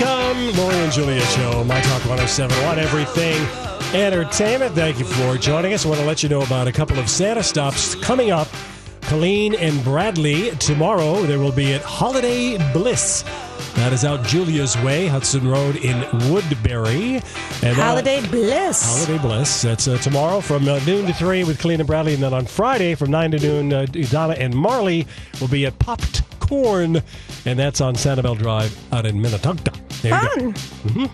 [0.00, 3.36] Welcome, Lori and Julia Show, My Talk 1071, Everything
[3.94, 4.74] Entertainment.
[4.74, 5.84] Thank you for joining us.
[5.84, 8.48] I want to let you know about a couple of Santa stops coming up.
[9.02, 11.20] Colleen and Bradley tomorrow.
[11.24, 13.24] They will be at Holiday Bliss.
[13.74, 17.16] That is out Julia's Way, Hudson Road in Woodbury.
[17.62, 18.82] And uh, Holiday Bliss.
[18.82, 19.60] Holiday Bliss.
[19.60, 22.14] That's uh, tomorrow from uh, noon to 3 with Colleen and Bradley.
[22.14, 25.06] And then on Friday from 9 to noon, uh, Donna and Marley
[25.42, 27.02] will be at Popped Corn.
[27.44, 29.72] And that's on Sanibel Drive out in Minnetonka.
[30.02, 30.52] There you go.
[30.52, 31.08] Fun.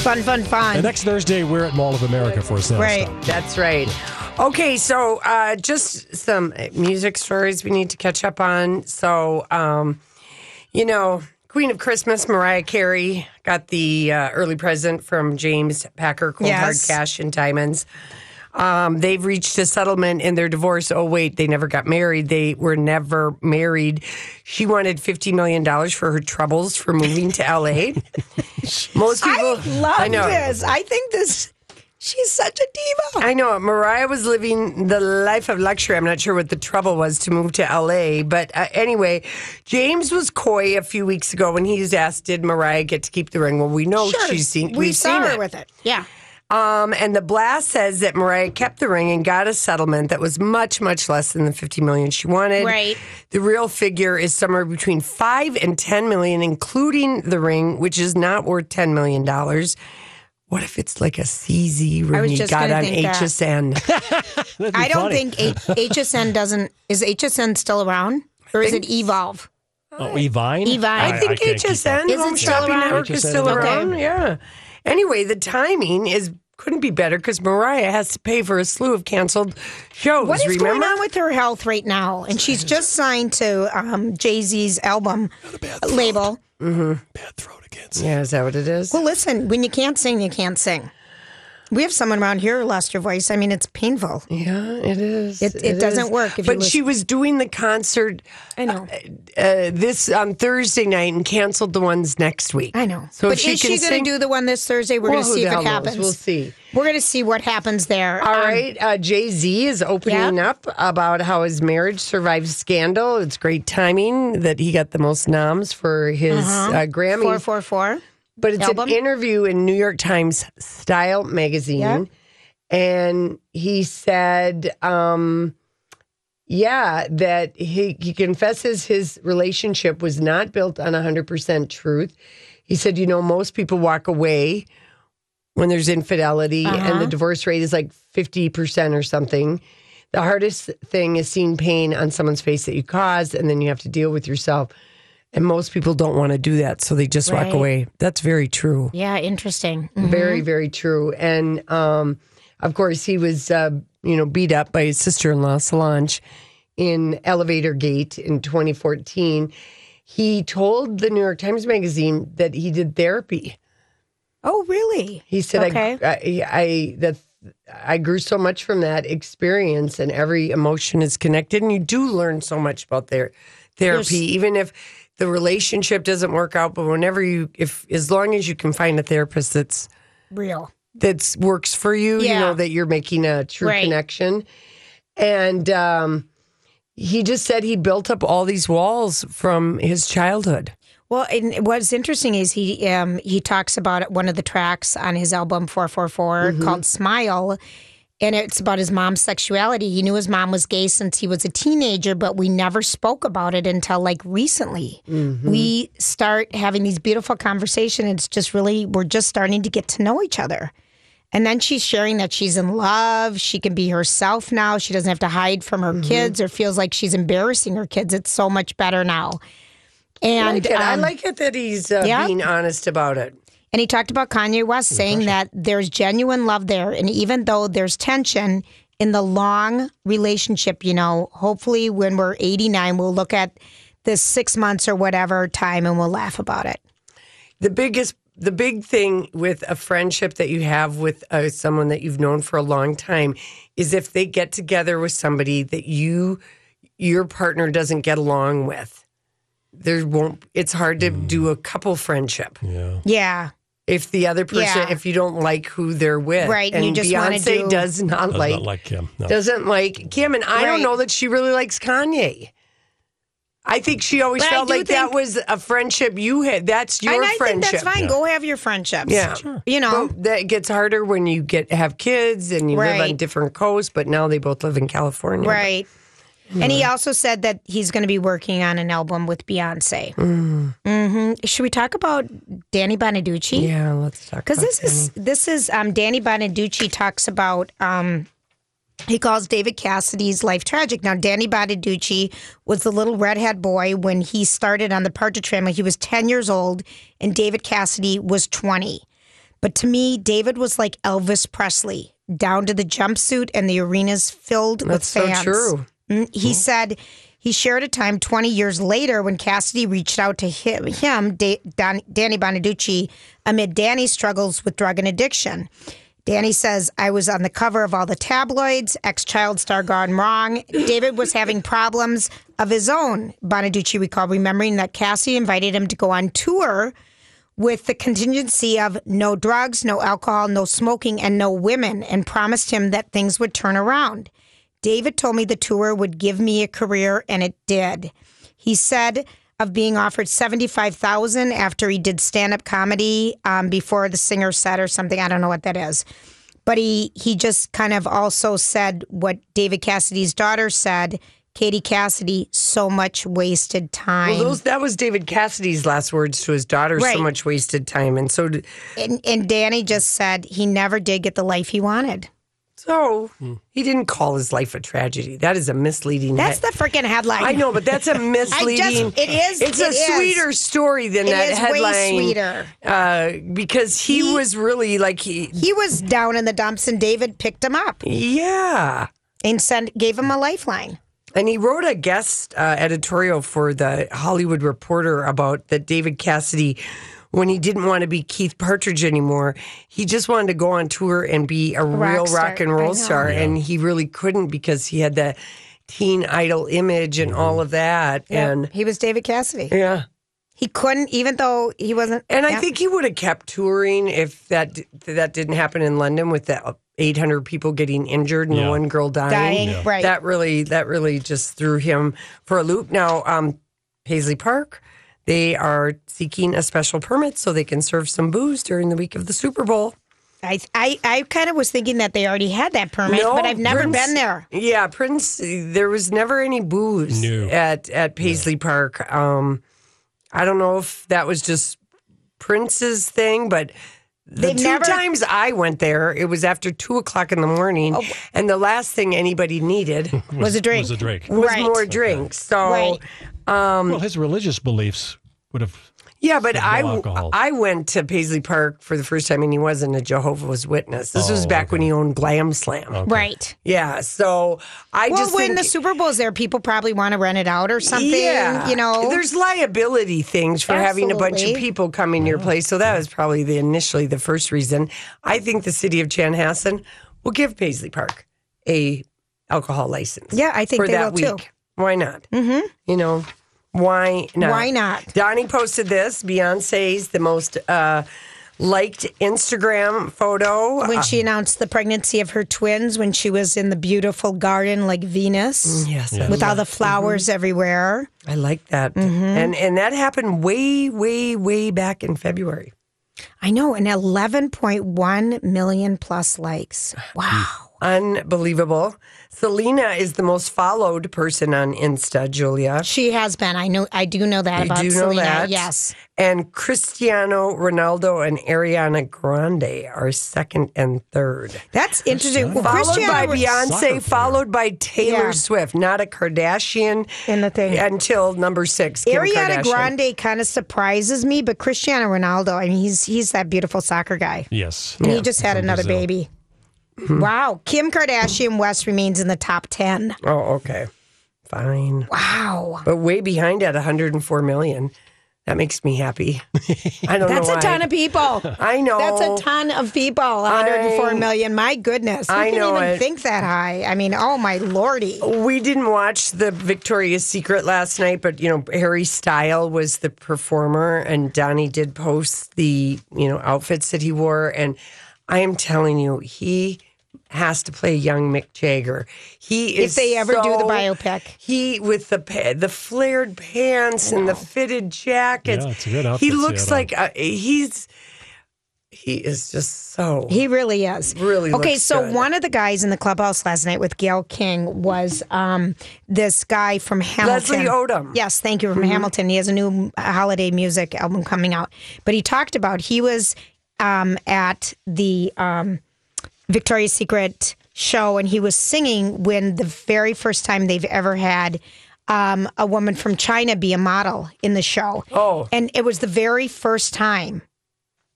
[0.00, 0.74] Fun, fun, fun.
[0.76, 3.06] And next Thursday, we're at Mall of America for a Santa Right.
[3.06, 3.24] stop.
[3.24, 3.88] That's right.
[4.38, 8.86] Okay, so uh, just some music stories we need to catch up on.
[8.86, 10.00] So, um,
[10.72, 16.32] you know, Queen of Christmas, Mariah Carey, got the uh, early present from James Packer,
[16.32, 17.84] Cold Hard Cash and Diamonds.
[18.54, 20.90] Um, they've reached a settlement in their divorce.
[20.90, 22.28] Oh, wait, they never got married.
[22.28, 24.02] They were never married.
[24.44, 27.92] She wanted $50 million for her troubles for moving to LA.
[28.94, 29.56] Most people.
[29.56, 30.26] I love I know.
[30.26, 30.62] this.
[30.64, 31.52] I think this.
[32.02, 32.66] She's such a
[33.12, 33.26] diva.
[33.26, 35.96] I know Mariah was living the life of luxury.
[35.98, 39.22] I'm not sure what the trouble was to move to LA, but uh, anyway,
[39.66, 43.10] James was coy a few weeks ago when he was asked, "Did Mariah get to
[43.10, 44.28] keep the ring?" Well, we know Sure.
[44.28, 44.72] she's seen.
[44.72, 45.38] we we've saw seen her it.
[45.38, 45.70] with it.
[45.82, 46.06] Yeah.
[46.50, 50.18] Um, and the blast says that Mariah kept the ring and got a settlement that
[50.18, 52.64] was much, much less than the 50 million she wanted.
[52.64, 52.96] Right.
[53.30, 58.16] The real figure is somewhere between five and 10 million, including the ring, which is
[58.16, 59.76] not worth 10 million dollars.
[60.48, 63.14] What if it's like a CZ ring was you just got gonna on think that.
[63.14, 64.56] HSN?
[64.58, 65.30] That'd I don't funny.
[65.30, 65.54] think H-
[65.90, 66.72] HSN doesn't.
[66.88, 68.24] Is HSN still around?
[68.52, 69.48] Or is it Evolve?
[69.92, 70.66] Oh, Evine?
[70.66, 70.84] Evine.
[70.84, 71.76] I think can't keep up.
[71.76, 72.80] HSN, Is it Home still Shopping around?
[72.80, 73.90] Network, is still around.
[73.92, 73.98] around.
[74.00, 74.36] Yeah.
[74.84, 78.92] Anyway, the timing is couldn't be better because Mariah has to pay for a slew
[78.92, 79.54] of canceled
[79.92, 80.28] shows.
[80.28, 80.80] What is remember?
[80.80, 82.24] going on with her health right now?
[82.24, 85.30] And she's just signed to um, Jay Z's album
[85.88, 86.38] label.
[86.60, 87.02] Mm-hmm.
[87.14, 87.88] Bad throat again.
[87.94, 88.92] yeah, is that what it is?
[88.92, 90.90] Well, listen, when you can't sing, you can't sing.
[91.70, 93.30] We have someone around here who lost her voice.
[93.30, 94.24] I mean, it's painful.
[94.28, 95.40] yeah, it is.
[95.42, 96.10] It- it doesn't is.
[96.10, 98.22] work if you but she was doing the concert
[98.58, 98.86] I know.
[99.36, 102.76] uh, this on Thursday night and canceled the ones next week.
[102.76, 103.08] I know.
[103.12, 104.98] So but she is she going to do the one this Thursday?
[104.98, 105.64] We're Well, going to see if it knows?
[105.64, 105.98] happens.
[105.98, 106.52] We'll see.
[106.72, 108.22] We're going to see what happens there.
[108.22, 113.16] All Um, right, uh, Jay Z is opening up about how his marriage survived scandal.
[113.16, 117.22] It's great timing that he got the most noms for his uh Grammys.
[117.22, 117.98] Four four four.
[118.40, 118.88] But it's album.
[118.88, 121.80] an interview in New York Times Style magazine.
[121.80, 122.04] Yeah.
[122.70, 125.54] And he said, um,
[126.46, 132.16] yeah, that he, he confesses his relationship was not built on 100% truth.
[132.64, 134.66] He said, you know, most people walk away
[135.54, 139.60] when there's infidelity and the divorce rate is like 50% or something.
[140.12, 143.68] The hardest thing is seeing pain on someone's face that you caused, and then you
[143.68, 144.70] have to deal with yourself.
[145.32, 147.86] And most people don't want to do that, so they just walk away.
[147.98, 148.90] That's very true.
[148.92, 149.88] Yeah, interesting.
[149.96, 150.08] Mm.
[150.10, 151.12] Very, very true.
[151.12, 152.18] And um,
[152.58, 153.70] of course, he was, uh,
[154.02, 156.20] you know, beat up by his sister-in-law Solange
[156.76, 159.52] in Elevator Gate in 2014.
[160.04, 163.56] He told the New York Times Magazine that he did therapy.
[164.42, 165.22] Oh, really?
[165.26, 165.96] He said, Okay.
[166.02, 167.16] I, I, I, that
[167.72, 171.62] I grew so much from that experience, and every emotion is connected.
[171.62, 173.30] And you do learn so much about their
[173.76, 174.72] therapy, There's- even if
[175.20, 176.74] the relationship doesn't work out.
[176.74, 179.88] But whenever you, if as long as you can find a therapist that's
[180.32, 180.72] Real.
[180.96, 183.84] that works for you, you know that you're making a true Right.
[183.84, 184.44] connection.
[185.16, 186.28] And um,
[186.96, 190.72] he just said he built up all these walls from his childhood.
[191.10, 195.16] Well, and what's interesting is he um, he talks about one of the tracks on
[195.16, 196.62] his album 444 Mm-hmm.
[196.64, 197.58] called Smile.
[198.20, 199.90] And it's about his mom's sexuality.
[199.90, 203.24] He knew his mom was gay since he was a teenager, but we never spoke
[203.24, 205.02] about it until like recently.
[205.48, 208.10] We start having these beautiful conversations.
[208.10, 210.70] It's just really, we're just starting to get to know each other.
[211.32, 213.40] And then she's sharing that she's in love.
[213.40, 214.78] She can be herself now.
[214.78, 218.12] She doesn't have to hide from her kids or feels like she's embarrassing her kids.
[218.12, 219.38] It's so much better now.
[220.22, 220.78] I And like it.
[220.78, 222.26] I um, like it that he's uh, yeah.
[222.26, 223.34] being honest about it.
[223.72, 226.90] And he talked about Kanye West saying that there's genuine love there.
[226.90, 228.64] And even though there's tension
[228.98, 233.58] in the long relationship, you know, hopefully when we're 89, we'll look at
[234.04, 236.80] this six months or whatever time and we'll laugh about it.
[237.60, 242.02] The biggest, the big thing with a friendship that you have with uh, someone that
[242.02, 243.36] you've known for a long time
[243.76, 246.40] is if they get together with somebody that you,
[246.98, 249.04] your partner doesn't get along with.
[249.72, 250.44] There won't.
[250.54, 253.00] It's hard to do a couple friendship Yeah.
[253.04, 253.50] Yeah.
[253.86, 254.90] If the other person, Yeah.
[254.90, 257.68] if you don't like who they're with, Right, and And you just wanna Beyonce do-
[257.68, 259.08] does not Does like not like Kim.
[259.18, 259.26] No.
[259.26, 262.50] doesn't like Kim, and I don't know that she really likes Kanye.
[263.62, 266.66] I think she always But felt do like that was a friendship you had.
[266.66, 267.70] That's your and I friendship.
[267.72, 268.08] think that's fine.
[268.08, 269.12] Go have your friendships.
[269.12, 269.34] Yeah,
[269.66, 273.16] You know, But that gets harder when you get have kids and you live on
[273.16, 273.90] different coasts.
[273.94, 275.48] But now they both live in California.
[275.48, 275.86] right.
[276.52, 280.14] And he also said that he's going to be working on an album with Beyonce.
[280.16, 280.74] Mm.
[280.84, 282.26] hmm Should we talk about
[282.72, 283.62] Danny Bonaduce?
[283.62, 284.44] Yeah, let's talk.
[284.44, 288.26] because about this is this is um, Danny Bonaduce talks about um,
[289.06, 291.02] he calls David Cassidy's life tragic.
[291.02, 292.32] Now, Danny Bonaduce
[292.66, 295.72] was the little redhead boy when he started on the Partridge Family.
[295.72, 296.82] He was ten years old,
[297.20, 299.02] and David Cassidy was twenty.
[299.60, 304.30] But to me, David was like Elvis Presley, down to the jumpsuit and the arenas
[304.30, 305.28] filled That's with fans.
[305.30, 305.86] That's true.
[306.10, 306.98] Mm, He said
[307.38, 311.60] he shared a time 20 years later when Cassidy reached out to him, him Da-
[311.76, 313.08] Don, Danny Bonaduce,
[313.46, 315.68] amid Danny's struggles with drug and addiction.
[316.26, 320.12] Danny says, I was on the cover of all the tabloids, ex child star gone
[320.12, 320.62] wrong.
[320.70, 322.28] David was having problems
[322.58, 323.32] of his own.
[323.42, 326.92] Bonaduce recalled, remembering that Cassie invited him to go on tour
[327.56, 332.70] with the contingency of no drugs, no alcohol, no smoking, and no women, and promised
[332.70, 334.30] him that things would turn around.
[334.82, 338.10] David told me the tour would give me a career, and it did.
[338.56, 339.26] He said
[339.58, 344.80] of being offered seventy-five thousand after he did stand-up comedy um, before the singer set
[344.80, 345.20] or something.
[345.20, 346.04] I don't know what that is,
[346.64, 351.20] but he he just kind of also said what David Cassidy's daughter said.
[351.52, 354.36] Katie Cassidy, so much wasted time.
[354.36, 356.96] Well, those that was David Cassidy's last words to his daughter.
[356.96, 357.16] Right.
[357.16, 358.66] So much wasted time, and so did,
[358.96, 362.28] and, and Danny just said he never did get the life he wanted.
[362.84, 363.30] So
[363.72, 365.36] he didn't call his life a tragedy.
[365.36, 366.36] That is a misleading.
[366.36, 367.44] That's head- the freaking headline.
[367.44, 369.12] I know, but that's a misleading.
[369.16, 370.06] it is- It's it a is.
[370.16, 371.92] sweeter story than It that is headline.
[371.92, 372.66] way sweeter.
[372.84, 375.46] Uh, because he, He- was really like he.
[375.46, 379.08] He was down in the dumps, and David picked him up Yeah.
[379.44, 380.98] and sent gave him a lifeline.
[381.34, 386.76] And he wrote a guest uh, editorial for the Hollywood Reporter about that David Cassidy,
[387.30, 389.54] when he didn't want to be Keith Partridge anymore,
[389.88, 392.48] he just wanted to go on tour and be a real star.
[392.48, 392.94] rock and roll know.
[392.94, 393.28] star.
[393.28, 395.36] And he really couldn't because he had that
[395.86, 398.24] teen idol image and all of that.
[398.30, 399.68] And he was David Cassidy.
[399.72, 400.04] yeah.
[400.54, 402.22] He couldn't, even though he wasn't.
[402.28, 406.28] And I think he would have kept touring if that that didn't happen in London
[406.28, 408.68] with the 800 people getting injured and Yeah.
[408.68, 409.68] one girl dying.
[409.68, 410.02] dying right.
[410.02, 412.12] That really that really just threw him
[412.44, 412.90] for a loop.
[412.90, 413.58] Now, um,
[414.04, 414.82] Paisley Park,
[415.30, 419.14] they are seeking a special permit so they can serve some booze during the week
[419.14, 419.94] of the Super Bowl.
[420.42, 423.44] I, I, I kind of was thinking that they already had that permit, No, but
[423.46, 424.48] I've never Prince- been there.
[424.50, 425.38] Yeah, Prince.
[425.42, 427.46] There was never any booze No.
[427.48, 428.94] at at Paisley Park.
[429.12, 429.62] Um,
[430.32, 431.78] I don't know if that was just
[432.40, 433.70] Prince's thing, but
[434.26, 437.46] the They've two never- times I went there, it was after two o'clock in the
[437.46, 438.02] morning, Oh.
[438.34, 440.82] and the last thing anybody needed Was a drink.
[440.84, 441.26] Was a drink.
[441.28, 441.62] was Right.
[441.62, 442.38] more drinks.
[442.42, 442.70] So.
[442.70, 442.98] Right.
[443.46, 445.18] well, his religious beliefs
[445.52, 445.92] would have.
[446.22, 447.30] Yeah, but I alcohol.
[447.32, 451.12] I went to Paisley Park for the first time, and he wasn't a Jehovah's Witness.
[451.12, 453.06] This was Oh, back when he owned Glam Slam.
[453.08, 453.56] Right.
[453.64, 454.58] Yeah, so
[454.92, 457.46] I Well, just when think, the Super Bowl's there, people probably want to rent it
[457.48, 458.10] out or something.
[458.10, 461.60] Yeah, You know, there's liability things for having a bunch of Absolutely.
[461.62, 462.66] people come in your place.
[462.66, 464.90] So that was probably the initially the first reason.
[465.24, 466.84] I think the city of Chanhassen
[467.24, 468.26] will give Paisley Park
[468.68, 469.02] a
[469.48, 470.34] alcohol license.
[470.34, 471.32] Yeah, I think for they that will, too.
[471.36, 471.50] week.
[471.76, 472.26] Why not?
[472.30, 472.66] Mm-hmm.
[472.86, 473.24] You know,
[473.72, 474.50] why not?
[474.50, 475.04] Why not?
[475.14, 476.22] Donnie posted this.
[476.22, 478.02] Beyonce's the most uh,
[478.58, 480.86] liked Instagram photo.
[480.86, 484.86] when she announced the pregnancy of her twins when she was in the beautiful garden
[484.86, 488.10] like Venus yes, I with all the flowers everywhere.
[488.26, 489.24] I like that, Mm-hmm.
[489.24, 492.72] and and that happened way, way, way back in February.
[493.42, 496.94] I know, and 11.1 million plus likes.
[497.14, 497.69] Wow.
[497.80, 498.94] Unbelievable.
[499.30, 502.82] Selena is the most followed person on Insta, Julia.
[502.84, 503.56] She has been.
[503.56, 503.86] I know.
[503.92, 505.48] I do know that You about do know that?
[505.48, 505.94] Yes.
[506.18, 511.52] And Cristiano Ronaldo and Ariana Grande are second and third.
[511.72, 512.52] That's interesting.
[512.52, 515.30] Well, Followed Cristiano by was- Soccer Beyonce, followed by Taylor Yeah.
[515.30, 517.78] Swift, not a Kardashian In the thing.
[517.78, 519.04] until number six.
[519.04, 519.62] Kim Ariana Kardashian.
[519.96, 524.16] Grande kind of surprises me, but Cristiano Ronaldo, I mean, he's he's that beautiful soccer
[524.18, 524.46] guy.
[524.50, 524.96] Yes.
[525.00, 526.00] And he just had From another Brazil.
[526.00, 526.28] baby.
[527.06, 527.20] Hmm.
[527.20, 527.60] Wow.
[527.64, 530.16] Kim Kardashian West remains in the top 10.
[530.24, 530.86] Oh, okay.
[531.48, 532.06] Fine.
[532.10, 532.80] Wow.
[532.84, 534.90] But way behind at 104 million.
[535.46, 536.40] That makes me happy.
[537.08, 538.40] I don't That's know a ton of people.
[538.60, 538.98] I know.
[538.98, 540.22] That's a ton of people.
[540.42, 541.54] 104 I- million.
[541.54, 542.28] My goodness.
[542.28, 542.98] Who I can know even it.
[542.98, 543.82] think that high?
[543.84, 545.18] I mean, oh my lordy.
[545.24, 550.10] We didn't watch the Victoria's Secret last night, but you know Harry Style was the
[550.10, 554.76] performer, and Donnie did post the you know outfits that he wore, and
[555.28, 556.78] I am telling you, he
[557.30, 559.06] has to play young Mick Jagger.
[559.38, 561.22] He is If they ever do the biopic.
[561.38, 562.18] He with the
[562.56, 565.64] the flared pants and the fitted jackets.
[565.64, 566.76] Yeah, it's a good He looks Seattle.
[566.76, 567.88] like uh, he's
[568.92, 571.14] he is just so He really is.
[571.16, 572.14] Really Okay, looks so good.
[572.14, 575.76] one of the guys in the clubhouse last night with Gayle King was um,
[576.08, 577.64] this guy from Hamilton.
[577.64, 578.10] Leslie Odom.
[578.16, 579.28] Yes, thank you from Hamilton.
[579.28, 581.72] He has a new uh, holiday music album coming out.
[582.04, 583.36] But he talked about he was
[583.78, 585.78] um, at the um,
[586.50, 591.60] Victoria's Secret show and he was singing when the very first time they've ever had
[592.08, 595.04] um, a woman from China be a model in the show.
[595.12, 595.48] Oh.
[595.52, 597.42] And it was the very first time.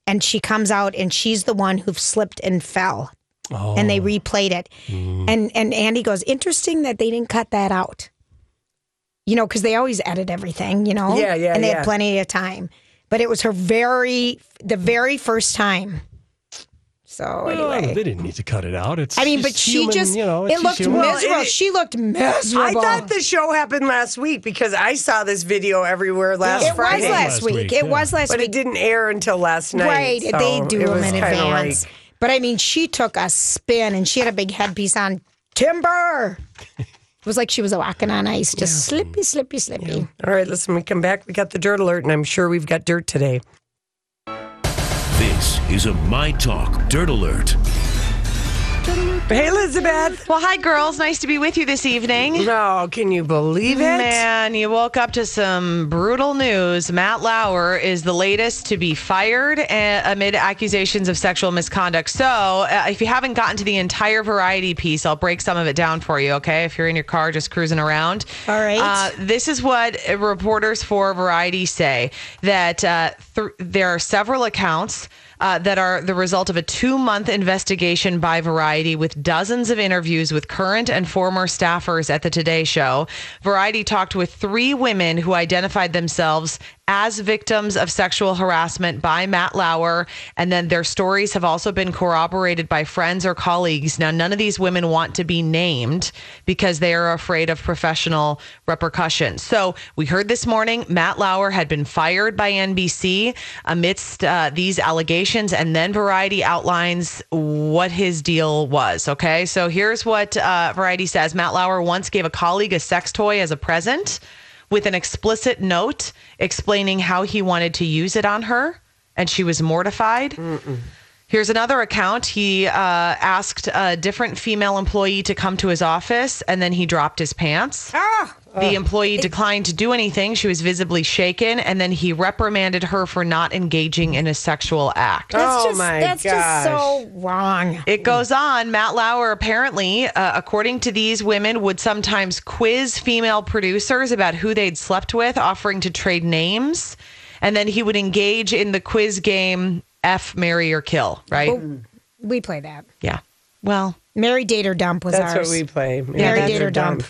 [0.07, 3.13] And she comes out and she's the one who slipped and fell.
[3.53, 3.75] Oh.
[3.77, 4.69] And they replayed it.
[4.89, 8.11] And and Andy goes, interesting that they didn't cut that out.
[9.27, 11.17] You know, because they always edit everything, you know?
[11.17, 11.77] Yeah, yeah, And they yeah.
[11.77, 12.69] had plenty of time.
[13.09, 16.03] But it was her very, the very first time.
[17.15, 17.95] So Well, anyway.
[17.95, 18.99] they didn't need to cut it out.
[18.99, 21.01] It's I mean, but she human, just, you know, it looked just human.
[21.03, 21.41] miserable.
[21.43, 22.65] it- she looked miserable.
[22.67, 26.73] I thought the show happened last week because I saw this video everywhere last Friday.
[26.73, 27.03] it Friday.
[27.03, 27.55] was last, Last week.
[27.55, 27.91] week, It yeah.
[27.91, 28.51] was last but week.
[28.51, 29.87] But it didn't air until last night.
[29.87, 31.85] Right, so they do it them in kinda advance.
[31.85, 35.21] Like, but I mean, she took a spin and she had a big headpiece on.
[35.55, 36.39] Timber.
[36.79, 36.87] it
[37.27, 40.09] was like she was walking on ice, just slippy, slippy, slippy.
[40.27, 42.49] all right, listen, when we come back, we got the dirt alert, and I'm sure
[42.49, 43.41] we've got dirt today.
[45.25, 47.57] This is a My Talk Dirt Alert.
[49.27, 50.29] Hey, Elizabeth.
[50.29, 50.99] Well, hi, girls.
[50.99, 52.45] Nice to be with you this evening.
[52.45, 53.97] No, can you believe it?
[53.97, 56.93] Man, you woke up to some brutal news.
[56.93, 62.11] Matt Lauer is the latest to be fired uh, amid accusations of sexual misconduct.
[62.11, 65.67] So, uh, if you haven't gotten to the entire variety piece, I'll break some of
[65.67, 66.65] it down for you, okay?
[66.65, 68.27] If you're in your car just cruising around.
[68.47, 68.79] All right.
[68.79, 72.11] Uh, this is what reporters for Variety say
[72.43, 75.09] that uh, th- there are several accounts.
[75.45, 79.79] Uh, that are the result of a two month investigation by Variety with dozens of
[79.79, 83.07] interviews with current and former staffers at the Today Show.
[83.43, 89.55] Variety talked with three women who identified themselves as victims of sexual harassment by Matt
[89.55, 90.07] Lauer.
[90.37, 93.99] And then their stories have also been corroborated by friends or colleagues.
[93.99, 96.13] Now, none of these women want to be named
[96.45, 99.43] because they are afraid of professional repercussions.
[99.43, 104.79] So we heard this morning Matt Lauer had been fired by NBC amidst uh, these
[104.79, 105.55] allegations.
[105.55, 109.09] And then Variety outlines what his deal was.
[109.09, 109.47] Okay.
[109.47, 113.41] So here's what uh, Variety says Matt Lauer once gave a colleague a sex toy
[113.41, 114.21] as a present
[114.75, 118.81] with an explicit note explaining how he wanted to use it on her,
[119.17, 120.37] and she was mortified.
[121.29, 122.27] Here's another account.
[122.27, 126.87] He uh, asked a different female employee to come to his office, and then he
[126.87, 127.93] dropped his pants.
[127.95, 130.35] Ah, The employee declined to do anything.
[130.37, 134.93] She was visibly shaken, and then he reprimanded her for not engaging in a sexual
[134.95, 135.33] act.
[135.33, 137.83] That's Oh, just, my That's just so wrong.
[137.87, 138.71] It goes on.
[138.71, 144.55] Matt Lauer, apparently, uh, according to these women, would sometimes quiz female producers about who
[144.55, 146.97] they'd slept with, offering to trade names.
[147.41, 151.61] And then he would engage in the quiz game F, marry, or kill, right?
[152.21, 152.85] We play that.
[153.01, 153.19] Yeah.
[153.63, 155.49] Well, Mary Date or Dump was That's ours.
[155.49, 156.03] what we play.
[156.03, 157.03] Mary that's Date or our Dump.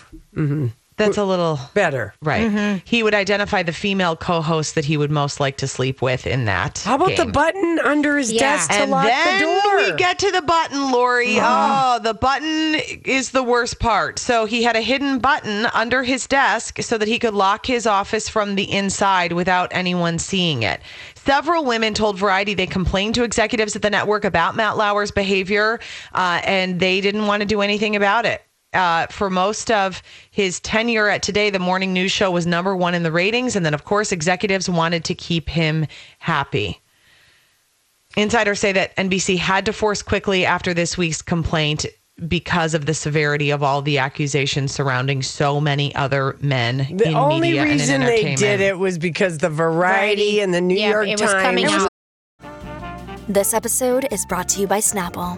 [0.97, 1.59] That's a little.
[1.73, 2.13] Better.
[2.21, 2.47] Right.
[2.49, 2.77] Mm-hmm.
[2.85, 6.25] He would identify the female co host that he would most like to sleep with
[6.25, 6.79] in that.
[6.79, 8.39] How about the button under his Yeah.
[8.55, 9.77] desk to And lock then the door?
[9.77, 11.37] we get to the button, Lori.
[11.39, 14.19] Oh, the button is the worst part.
[14.19, 17.85] So he had a hidden button under his desk so that he could lock his
[17.85, 20.79] office from the inside without anyone seeing it.
[21.15, 25.79] Several women told Variety they complained to executives at the network about Matt Lauer's behavior,
[26.13, 28.41] uh, and they didn't want to do anything about it.
[28.75, 32.93] Uh, for most of his tenure at Today, the morning news show was number one
[32.93, 33.55] in the ratings.
[33.55, 35.87] And then, of course, executives wanted to keep him
[36.19, 36.81] happy.
[38.17, 41.85] Insiders say that NBC had to force quickly after this week's complaint
[42.29, 47.13] because of the severity of all the accusations surrounding so many other men The in
[47.15, 50.39] only media and in reason they did it was because the Variety Variety.
[50.39, 51.43] and the New Yeah, York it was Times.
[51.43, 51.89] coming out.
[53.27, 55.37] This episode is brought to you by Snapple.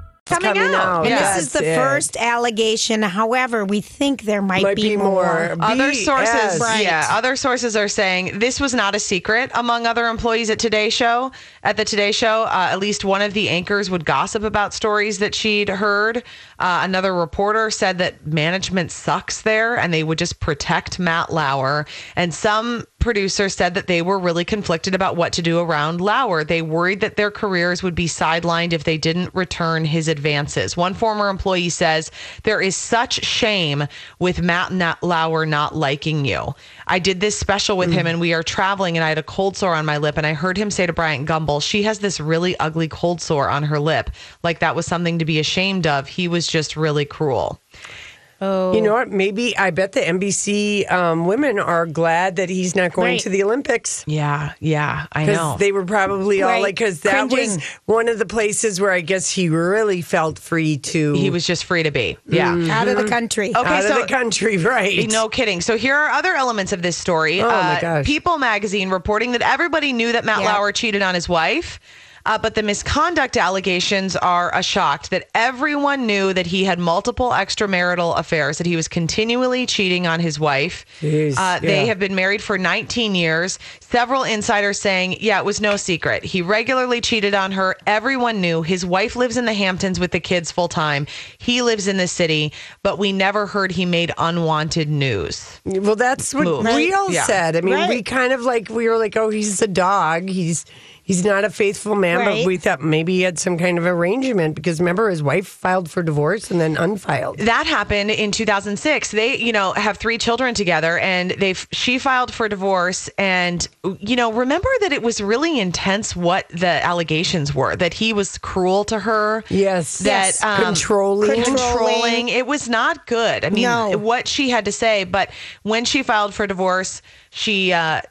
[0.31, 0.85] Coming, coming out.
[0.85, 0.99] out.
[1.05, 3.01] And Yeah, this is the that's first allegation.
[3.01, 5.55] However, we think there might, Might be more.
[5.59, 6.05] Other BS.
[6.05, 6.83] sources, Right.
[6.83, 10.89] yeah, other sources are saying this was not a secret among other employees at Today
[10.89, 11.31] Show.
[11.63, 15.19] At the Today Show, uh, at least one of the anchors would gossip about stories
[15.19, 16.17] that she'd heard.
[16.59, 21.85] Uh, another reporter said that management sucks there, and they would just protect Matt Lauer.
[22.15, 26.43] And some producers said that they were really conflicted about what to do around Lauer.
[26.43, 30.77] They worried that their careers would be sidelined if they didn't return his advances.
[30.77, 32.11] One former employee says,
[32.43, 33.87] There is such shame
[34.19, 36.55] with Matt Na- Lauer not liking you.
[36.87, 38.11] I did this special with him mm.
[38.11, 40.33] and we are traveling and I had a cold sore on my lip and I
[40.33, 43.79] heard him say to Bryant Gumbel, she has this really ugly cold sore on her
[43.79, 44.11] lip.
[44.43, 46.07] Like that was something to be ashamed of.
[46.07, 47.59] He was just really cruel.
[48.41, 49.11] You know what?
[49.11, 53.19] Maybe I bet the NBC um, women are glad that he's not going Right.
[53.21, 54.03] to the Olympics.
[54.07, 55.31] Yeah, yeah, I know.
[55.31, 56.61] Because they were probably all Right.
[56.63, 57.37] like, because that Cringing.
[57.57, 61.45] was one of the places where I guess he really felt free to he was
[61.45, 62.17] just free to be.
[62.27, 62.55] Yeah.
[62.71, 63.49] out of the country.
[63.55, 65.07] Okay, out so of the country, right?
[65.11, 65.61] No kidding.
[65.61, 67.41] So here are other elements of this story.
[67.41, 68.05] Oh, my Uh, gosh.
[68.05, 70.53] People magazine reporting that everybody knew that Matt Yeah.
[70.53, 71.79] Lauer cheated on his wife.
[72.25, 77.29] Uh, but the misconduct allegations are a shock that everyone knew that he had multiple
[77.31, 80.85] extramarital affairs, that he was continually cheating on his wife.
[81.01, 81.85] Jeez, uh, They yeah.
[81.85, 83.57] have been married for 19 years.
[83.79, 86.23] Several insiders saying, yeah, it was no secret.
[86.23, 87.75] He regularly cheated on her.
[87.87, 88.61] Everyone knew.
[88.61, 91.07] His wife lives in the Hamptons with the kids full time.
[91.39, 92.53] He lives in the city,
[92.83, 95.59] but we never heard he made unwanted news.
[95.65, 96.65] Well, that's what Move.
[96.75, 97.23] we all Yeah.
[97.23, 97.55] said.
[97.55, 100.29] I mean, we kind of like we were like, oh, he's a dog.
[100.29, 100.65] He's
[101.15, 102.19] he's not a faithful man.
[102.19, 102.41] Right.
[102.43, 105.89] But we thought maybe he had some kind of arrangement because remember his wife filed
[105.89, 107.37] for divorce and then unfiled.
[107.39, 112.33] that happened in 2006 they you know have three children together and they've she filed
[112.33, 113.67] for divorce and
[113.99, 118.37] you know remember that it was really intense what the allegations were that he was
[118.37, 119.99] cruel to her Yes.
[119.99, 120.61] that Yes.
[120.63, 121.43] Controlling.
[121.43, 123.97] controlling it was not good i mean No.
[123.97, 125.29] what she had to say but
[125.63, 128.01] when she filed for divorce she uh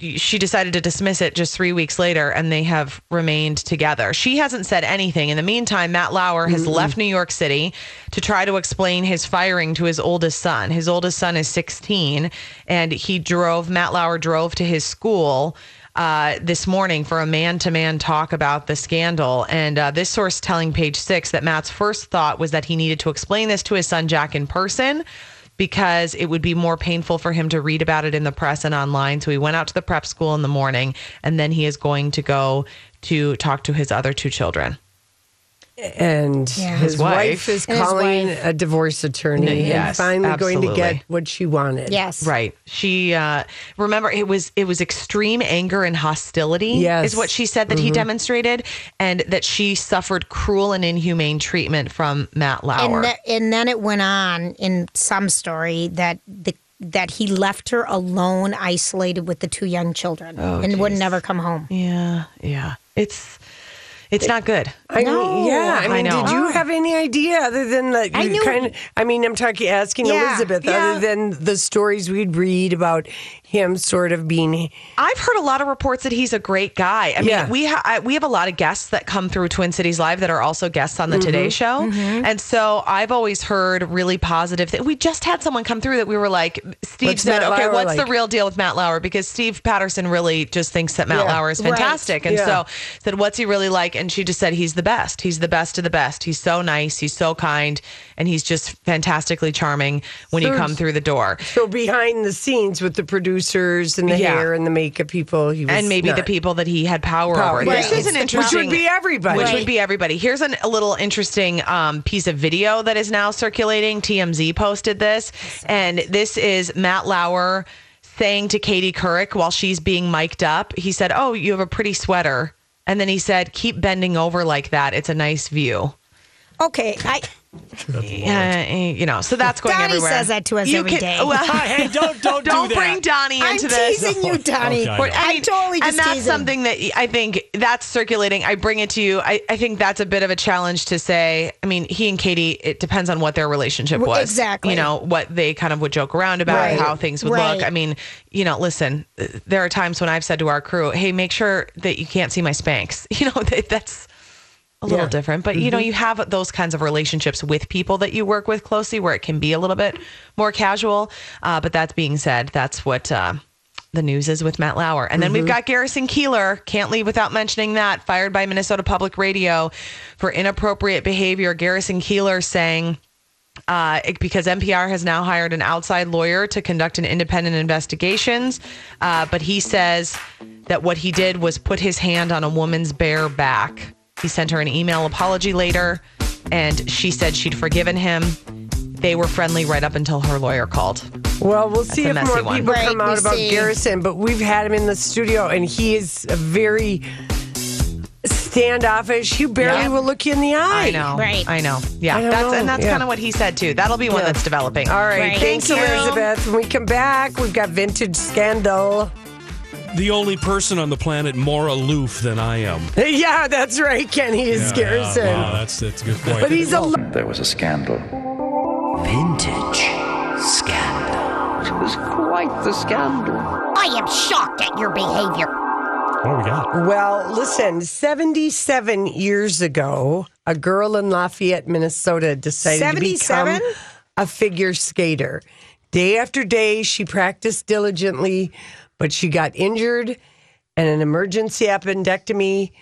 [0.00, 4.12] she decided to dismiss it just three weeks later and they have remained together.
[4.12, 5.28] She hasn't said anything.
[5.28, 7.74] In the meantime, Matt Lauer has left New York City
[8.12, 10.70] to try to explain his firing to his oldest son.
[10.70, 12.30] His oldest son is 16
[12.68, 15.56] and he drove, Matt Lauer drove to his school.
[15.96, 20.72] Uh, this morning for a man-to-man talk about the scandal, and uh, this source telling
[20.72, 23.88] Page Six that Matt's first thought was that he needed to explain this to his
[23.88, 25.04] son Jack in person,
[25.58, 28.64] because it would be more painful for him to read about it in the press
[28.64, 29.20] and online.
[29.20, 31.76] So he went out to the prep school in the morning and then he is
[31.76, 32.64] going to go
[33.02, 34.78] to talk to his other two children.
[35.96, 36.76] And Yeah.
[36.76, 37.48] his, His wife, wife.
[37.48, 38.44] is And calling wife.
[38.44, 41.90] a divorce attorney and Yes, finally going to get what she wanted.
[41.92, 42.26] Yes.
[42.26, 42.52] Right.
[42.66, 43.44] She uh
[43.76, 47.12] remember it was it was extreme anger and hostility Yes.
[47.12, 48.64] is what she said that he demonstrated
[48.98, 52.96] and that she suffered cruel and inhumane treatment from Matt Lauer.
[52.96, 57.70] And, th- and then it went on in some story that the that he left
[57.70, 61.66] her alone, isolated with the two young children, and would never come home.
[61.70, 62.74] yeah, yeah.
[62.94, 63.38] It's
[64.10, 64.72] it's not good.
[64.90, 65.34] I No.
[65.36, 65.78] mean, yeah.
[65.82, 66.22] I I mean, know.
[66.22, 68.72] did you have any idea other than the I knew- kind of?
[68.96, 70.64] I mean, I'm talking asking Yeah, Elizabeth.
[70.64, 70.92] yeah.
[70.92, 73.06] Other than the stories we'd read about
[73.48, 77.14] him sort of being I've heard a lot of reports that he's a great guy.
[77.16, 79.72] I mean, we ha- I, we have a lot of guests that come through Twin
[79.72, 81.48] Cities Live that are also guests on the Today mm-hmm.
[81.48, 82.26] Show, mm-hmm.
[82.26, 84.70] and so I've always heard really positive.
[84.70, 87.52] Th- we just had someone come through that we were like, Steve What's said, Matt
[87.54, 90.96] "Okay, Lauer what's the real deal with Matt Lauer?" Because Steve Patterson really just thinks
[90.96, 91.32] that Matt Yeah.
[91.32, 91.70] Lauer is Right.
[91.70, 92.44] fantastic, and Yeah.
[92.44, 92.66] so
[93.02, 95.22] said, "What's he really like?" And she just said, "He's the best.
[95.22, 96.24] He's the best of the best.
[96.24, 96.98] He's so nice.
[96.98, 97.80] He's so kind,
[98.18, 102.82] and he's just fantastically charming when you come through the door." so behind the scenes
[102.82, 103.04] with the
[103.38, 104.34] producers and the Yeah.
[104.36, 105.50] hair and the makeup people.
[105.50, 107.70] He was and maybe the people that he had power, Power, over.
[107.70, 107.76] yeah.
[107.82, 109.38] This is an interesting, Which would be everybody.
[109.38, 109.54] Which Right.
[109.54, 110.18] would be everybody.
[110.18, 114.00] Here's an, a little interesting um, piece of video that is now circulating.
[114.00, 115.30] TMZ posted this,
[115.66, 117.64] and this is Matt Lauer
[118.18, 120.76] saying to Katie Couric while she's being mic'd up.
[120.76, 122.54] He said, "Oh, you have a pretty sweater,"
[122.86, 124.94] and then he said, "Keep bending over like that.
[124.94, 125.94] It's a nice view."
[126.60, 127.20] Okay, I
[128.02, 130.10] Yeah, eh, you know, so that's going Donnie everywhere.
[130.10, 131.18] says that to us You every can- day.
[131.24, 132.74] Well, Hey, don't don't do don't that.
[132.76, 134.00] bring Donnie I'm into this.
[134.00, 134.82] teasing you, Donnie.
[134.88, 135.14] Okay, I Or- know.
[135.16, 136.22] I'm totally just and that's teasing.
[136.30, 138.44] something that I think that's circulating.
[138.44, 139.20] I bring it to you.
[139.20, 141.52] I, I think that's a bit of a challenge to say.
[141.62, 144.20] I mean, he and Katie, it depends on what their relationship was.
[144.30, 144.70] Exactly.
[144.72, 146.78] You know, what they kind of would joke around about, Right.
[146.78, 147.54] how things would Right.
[147.56, 147.64] look.
[147.66, 147.96] I mean,
[148.30, 149.06] you know, listen,
[149.46, 152.30] there are times when I've said to our crew, hey, make sure that you can't
[152.30, 154.06] see my spanks." You know, that, that's
[154.82, 155.08] a little Yeah.
[155.10, 155.44] different.
[155.44, 158.62] But, you know, you have those kinds of relationships with people that you work with
[158.62, 159.96] closely where it can be a little bit
[160.36, 161.10] more casual.
[161.42, 163.10] Uh, but that being said, that's what.
[163.10, 163.34] Uh,
[163.94, 165.06] the news is with Matt Lauer.
[165.10, 166.62] And then we've got Garrison Keillor.
[166.66, 168.04] Can't leave without mentioning that.
[168.04, 169.70] Fired by Minnesota Public Radio
[170.18, 171.54] for inappropriate behavior.
[171.54, 172.98] Garrison Keillor saying,
[173.66, 178.60] uh, it- because NPR has now hired an outside lawyer to conduct an independent investigations.
[179.00, 180.18] Uh, but he says
[180.66, 183.94] that what he did was put his hand on a woman's bare back.
[184.22, 186.00] He sent her an email apology later,
[186.50, 188.22] and she said she'd forgiven him.
[189.00, 191.02] They were friendly right up until her lawyer called.
[191.40, 192.56] Well, we'll see if more one.
[192.58, 193.50] people Right, come we out about see.
[193.50, 197.02] Garrison, but we've had him in the studio and he is a very
[198.26, 199.34] standoffish.
[199.34, 199.88] He barely Yeah.
[199.88, 200.86] will look you in the eye.
[200.88, 201.16] I know.
[201.16, 201.48] Right.
[201.48, 201.78] I know.
[202.00, 202.16] Yeah.
[202.16, 202.52] I that's know.
[202.54, 202.90] and that's Yeah.
[202.90, 203.72] kind of what he said too.
[203.74, 204.26] That'll be one Yeah.
[204.26, 204.88] that's developing.
[204.88, 205.20] All right.
[205.20, 205.38] Right.
[205.38, 205.86] Thanks, Thank you.
[205.94, 206.46] Elizabeth.
[206.48, 209.10] When we come back, we've got Vintage Scandal.
[209.96, 212.80] The only person on the planet more aloof than I am.
[212.96, 214.10] Yeah, that's right.
[214.10, 215.26] Kenny is Yeah, Garrison.
[215.26, 216.40] Wow, that's that's a good point.
[216.40, 217.98] But he's a lo- There was a scandal.
[219.04, 219.78] Vintage
[220.40, 221.18] scandal.
[221.66, 223.34] It was quite the scandal.
[223.36, 225.46] I am shocked at your behavior.
[225.48, 226.86] what do we got?
[226.86, 233.54] Well, listen, 77 years ago, a girl in Lafayette, Minnesota decided 77?
[233.54, 233.74] to become
[234.16, 235.42] a figure skater.
[235.90, 238.52] Day after day, she practiced diligently,
[238.98, 240.16] but she got injured
[240.76, 242.72] and an emergency appendectomy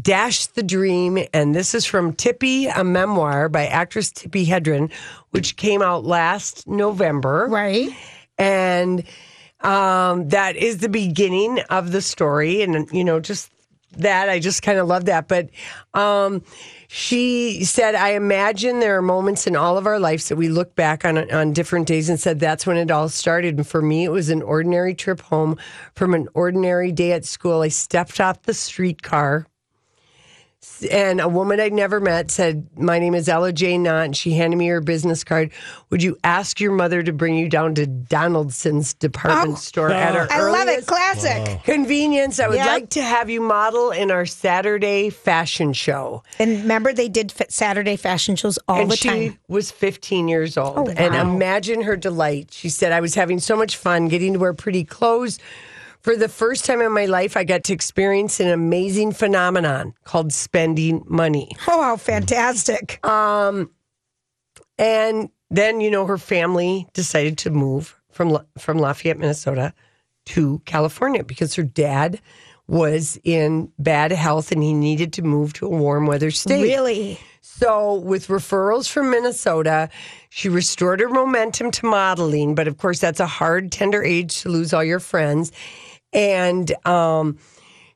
[0.00, 1.18] dashed the dream.
[1.32, 4.92] And this is from Tippi, a memoir by actress Tippi Hedren,
[5.30, 7.90] which came out last November right.
[8.38, 9.04] and
[9.60, 13.50] um, that is the beginning of the story and you know just
[13.96, 15.48] that i just kind of love that but
[15.94, 16.42] um,
[16.90, 20.74] she said i imagine there are moments in all of our lives that we look
[20.74, 23.56] back on on different days and said that's when it all started.
[23.56, 25.58] And for me it was an ordinary trip home
[25.94, 27.62] from an ordinary day at school.
[27.62, 29.46] I stepped off the streetcar
[30.90, 34.04] and a woman I'd never met said, My name is Ella Jane Knott.
[34.06, 35.50] And she handed me her business card.
[35.90, 40.14] Would you ask your mother to bring you down to Donaldson's department Oh, store at
[40.14, 40.70] her I love it.
[40.70, 41.62] earliest Classic.
[41.64, 42.40] convenience?
[42.40, 42.66] I would Yep.
[42.66, 46.22] like to have you model in our Saturday fashion show.
[46.38, 49.38] And remember, they did Saturday fashion shows all and the she time.
[49.48, 50.76] was 15 years old.
[50.76, 50.92] Oh, wow.
[50.96, 52.48] And imagine her delight.
[52.52, 55.38] She said, I was having so much fun getting to wear pretty clothes.
[56.00, 60.32] For the first time in my life, I got to experience an amazing phenomenon called
[60.32, 61.50] spending money.
[61.66, 63.04] Oh, how fantastic.
[63.04, 63.70] Um,
[64.78, 69.74] and then you know her family decided to move from La- from Lafayette, Minnesota,
[70.26, 72.20] to California because her dad
[72.68, 76.62] was in bad health and he needed to move to a warm weather state.
[76.62, 77.18] Really?
[77.40, 79.88] So, with referrals from Minnesota,
[80.28, 82.54] she restored her momentum to modeling.
[82.54, 85.50] But of course, that's a hard, tender age to lose all your friends.
[86.12, 87.38] And um,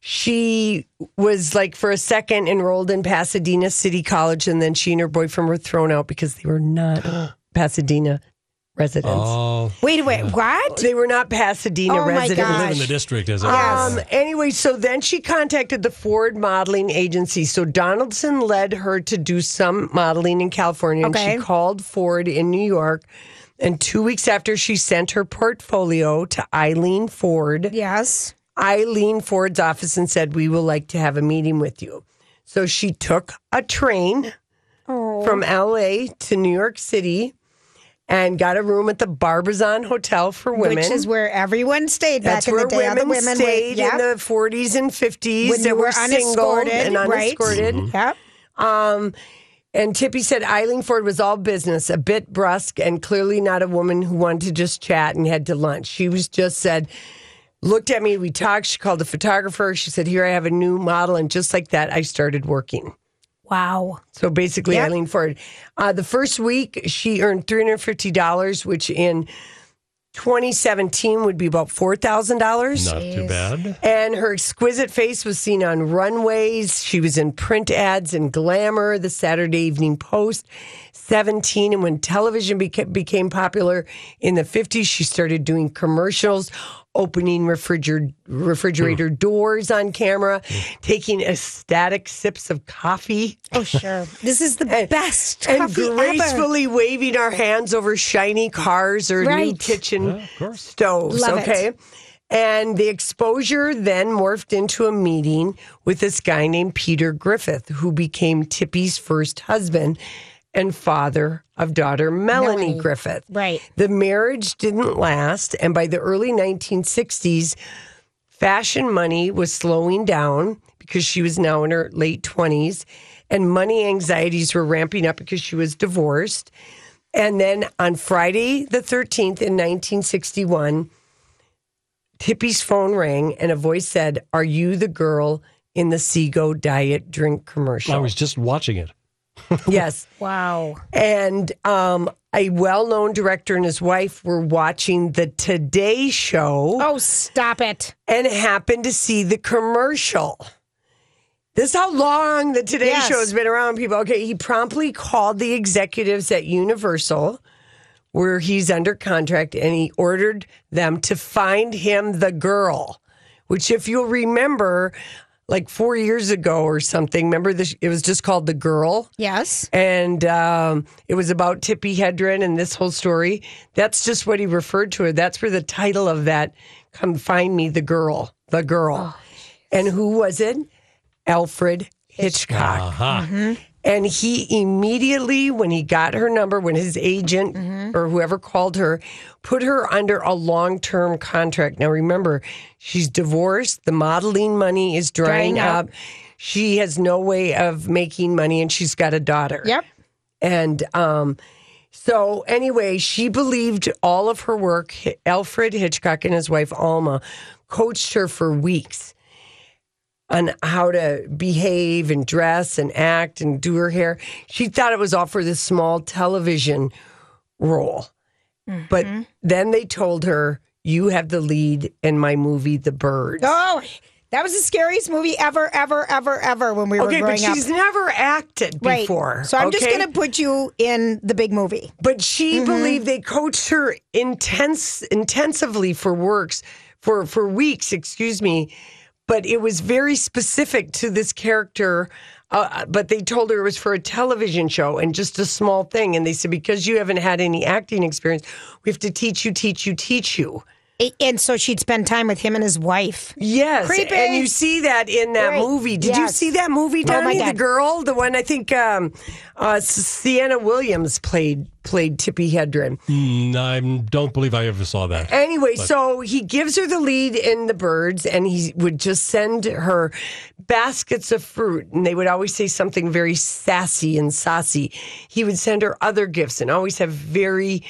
[0.00, 4.48] she was like, for a second, enrolled in Pasadena City College.
[4.48, 7.04] And then she and her boyfriend were thrown out because they were not
[7.54, 8.20] Pasadena
[8.74, 9.14] residents.
[9.14, 10.78] Oh, Wait, wait, what?
[10.78, 12.50] They were not Pasadena Oh, my residents.
[12.58, 16.88] live in the district as a Um, anyway, so then she contacted the Ford modeling
[16.90, 17.44] agency.
[17.44, 21.04] So Donaldson led her to do some modeling in California.
[21.04, 21.36] And Okay.
[21.36, 23.02] she called Ford in New York.
[23.62, 28.34] And two weeks after she sent her portfolio to Eileen Ford, Yes.
[28.58, 32.04] Eileen Ford's office and said, We will like to have a meeting with you.
[32.44, 34.34] So she took a train
[34.88, 35.24] Oh.
[35.24, 37.34] from LA to New York City
[38.08, 40.76] and got a room at the Barbizon Hotel for women.
[40.76, 42.86] Which is where everyone stayed back That's in where the day.
[42.88, 43.92] All women, the women stayed yep.
[43.92, 47.36] in the 40s and 50s When that you were, were single unescorted, and right.
[47.38, 47.74] unescorted.
[47.76, 47.96] Mm-hmm.
[47.96, 48.16] Yep.
[48.58, 49.14] Um,
[49.74, 53.68] and Tippi said Eileen Ford was all business, a bit brusque, and clearly not a
[53.68, 55.86] woman who wanted to just chat and head to lunch.
[55.86, 56.88] She was just said,
[57.62, 58.66] looked at me, we talked.
[58.66, 59.74] She called a photographer.
[59.74, 61.16] She said, Here I have a new model.
[61.16, 62.94] And just like that, I started working.
[63.44, 64.00] Wow.
[64.12, 64.86] So basically, Yep.
[64.86, 65.38] Eileen Ford.
[65.76, 69.28] Uh, the first week, she earned $350, which in
[70.14, 72.38] 2017 would be about $4,000.
[72.38, 73.78] Not too bad.
[73.82, 76.82] And her exquisite face was seen on runways.
[76.84, 80.46] She was in print ads and Glamour, the Saturday Evening Post.
[80.92, 81.72] 17.
[81.72, 83.86] And when television beca- became popular
[84.20, 86.50] in the 50s, she started doing commercials,
[86.94, 90.58] opening refrigerator, refrigerator doors on camera, hmm.
[90.82, 93.38] taking ecstatic sips of coffee.
[93.52, 94.04] Oh, sure.
[94.22, 95.94] This is the best And coffee ever.
[95.94, 99.58] gracefully waving our hands over shiny cars or new Right.
[99.58, 100.22] kitchen
[100.54, 101.20] stoves.
[101.20, 101.48] Love it.
[101.48, 101.72] okay.
[102.30, 107.92] And the exposure then morphed into a meeting with this guy named Peter Griffith, who
[107.92, 109.98] became Tippi's first husband
[110.54, 112.78] and father of daughter Melanie, Melanie.
[112.78, 113.24] Griffith.
[113.30, 113.60] Right.
[113.76, 117.56] The marriage didn't last, and by the early 1960s,
[118.28, 122.84] fashion money was slowing down because she was now in her late 20s,
[123.30, 126.50] and money anxieties were ramping up because she was divorced.
[127.14, 130.90] And then on Friday the 13th in 1961,
[132.18, 135.42] Tippi's phone rang and a voice said, Are you the girl
[135.74, 137.94] in the Sego diet drink commercial?
[137.94, 138.90] I was just watching it.
[139.68, 140.06] yes.
[140.18, 140.76] Wow.
[140.92, 146.98] And um, a well known director and his wife were watching the Today Show Oh,
[146.98, 147.94] stop it.
[148.08, 150.38] and happened to see the commercial.
[151.54, 153.08] This is how long the Today Yes.
[153.08, 153.98] Show has been around, people.
[153.98, 157.40] Okay, he promptly called the executives at Universal,
[158.12, 163.02] where he's under contract, and he ordered them to find him the girl.
[163.48, 164.94] Which, if you'll remember,
[165.48, 167.74] like four years ago or something, remember this?
[167.80, 169.68] It was just called The Girl Yes.
[169.72, 173.42] and um, it was about Tippi Hedren and this whole story.
[173.74, 175.16] That's just what he referred to it.
[175.16, 176.54] That's where the title of that
[176.92, 179.14] "Come Find Me," the girl, the girl,
[179.70, 180.56] and who was it?
[181.26, 182.80] Alfred Hitchcock.
[182.80, 183.56] Aha.
[183.84, 187.56] And he immediately, when he got her number, when his agent
[187.96, 189.00] or whoever called her,
[189.42, 191.80] put her under a long term contract.
[191.80, 192.42] Now, remember,
[192.78, 193.84] she's divorced.
[193.84, 195.86] The modeling money is drying, Drying up.
[195.86, 195.90] up.
[196.36, 199.62] She has no way of making money, and she's got a daughter.
[199.64, 199.84] Yep.
[200.40, 201.36] And um,
[201.90, 204.94] so, anyway, she believed all of her work.
[205.26, 207.20] Alfred Hitchcock and his wife, Alma,
[207.68, 209.14] coached her for weeks
[210.32, 214.18] on how to behave and dress and act and do her hair.
[214.48, 216.90] She thought it was all for this small television
[217.60, 218.06] role.
[218.88, 219.06] But
[219.42, 223.44] then they told her, You have the lead in my movie, The Birds.
[223.46, 223.82] Oh,
[224.30, 227.44] that was the scariest movie ever, ever, ever, ever when we were Okay, but growing
[227.44, 227.54] up.
[227.54, 229.00] she's never acted Right.
[229.02, 229.44] before.
[229.44, 231.92] So I'm just going to put you in the big movie.
[232.00, 232.64] But she Mm-hmm.
[232.64, 236.62] believed they coached her intense intensively for works
[237.02, 238.72] for for weeks, excuse me.
[239.26, 242.10] But it was very specific to this character.
[242.50, 245.84] Uh, but they told her it was for a television show and just a small
[245.84, 246.16] thing.
[246.16, 248.44] And they said because you haven't had any acting experience,
[248.84, 250.62] we have to teach you, teach you, teach you.
[251.00, 253.32] A- And so she'd spend time with him and his wife.
[253.36, 254.14] Yes, Creepy.
[254.14, 255.60] and you see that in that Right.
[255.60, 255.96] movie.
[255.96, 257.50] Did you see that movie, Oh, my Donnie?
[257.52, 259.12] the girl, the one I think um,
[259.56, 262.98] uh, Sienna Williams played played Tippi Hedren.
[263.08, 265.32] Mm, I don't believe I ever saw that.
[265.32, 269.64] Anyway, so he gives her the lead in the birds, and he would just send
[269.64, 270.12] her
[270.68, 274.92] baskets of fruit, and they would always say something very sassy and saucy.
[275.26, 277.82] He would send her other gifts, and always have very,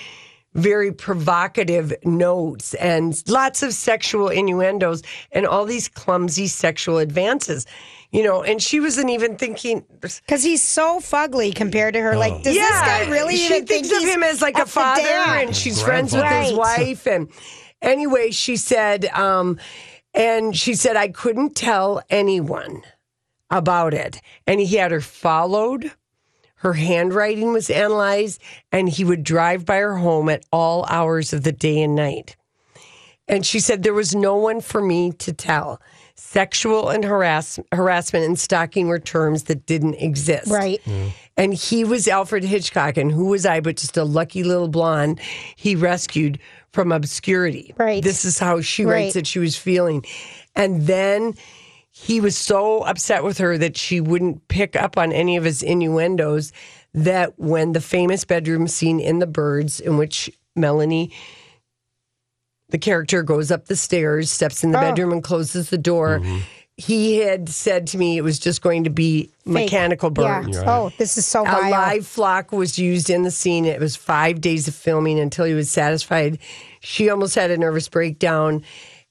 [0.55, 7.67] very provocative notes and lots of sexual innuendos and all these clumsy sexual advances.
[8.11, 9.87] You know, and she wasn't even thinking.
[10.01, 12.15] Because he's so fugly compared to her.
[12.15, 14.67] Like, does yeah, this guy really she even thinks think of him as like a
[14.67, 16.51] father, and she's friends with Grandfather.
[16.51, 17.07] his wife.
[17.07, 17.31] And
[17.81, 19.59] anyway, she said, um,
[20.12, 22.83] and she said, I couldn't tell anyone
[23.51, 24.21] about it.
[24.47, 25.91] And he had her followed.
[26.62, 31.42] Her handwriting was analyzed, and he would drive by her home at all hours of
[31.42, 32.37] the day and night.
[33.27, 35.81] And she said, There was no one for me to tell.
[36.14, 40.53] Sexual and harass- harassment and stalking were terms that didn't exist.
[40.53, 40.81] Right.
[40.85, 41.09] Mm-hmm.
[41.37, 45.18] And he was Alfred Hitchcock, and who was I but just a lucky little blonde
[45.57, 46.38] he rescued
[46.72, 47.75] from obscurity.
[47.77, 48.05] Right.
[48.05, 48.92] This is how she Right.
[48.92, 50.05] writes that she was feeling.
[50.55, 51.35] And then
[51.95, 55.63] he was so upset with her that she wouldn't pick up on any of his
[55.63, 56.51] innuendos
[56.95, 61.13] that when the famous bedroom scene in The Birds, in which Melanie,
[62.71, 64.81] the character, goes up the stairs, steps in the Oh.
[64.81, 66.39] bedroom, and closes the door, mm-hmm.
[66.79, 70.57] he had said to me it was just going to be mechanical birds.
[70.57, 70.65] Yeah.
[70.67, 73.67] Oh, this is so A live flock was used in the scene.
[73.67, 76.39] It was five days of filming until he was satisfied.
[76.81, 78.65] She almost had a nervous breakdown.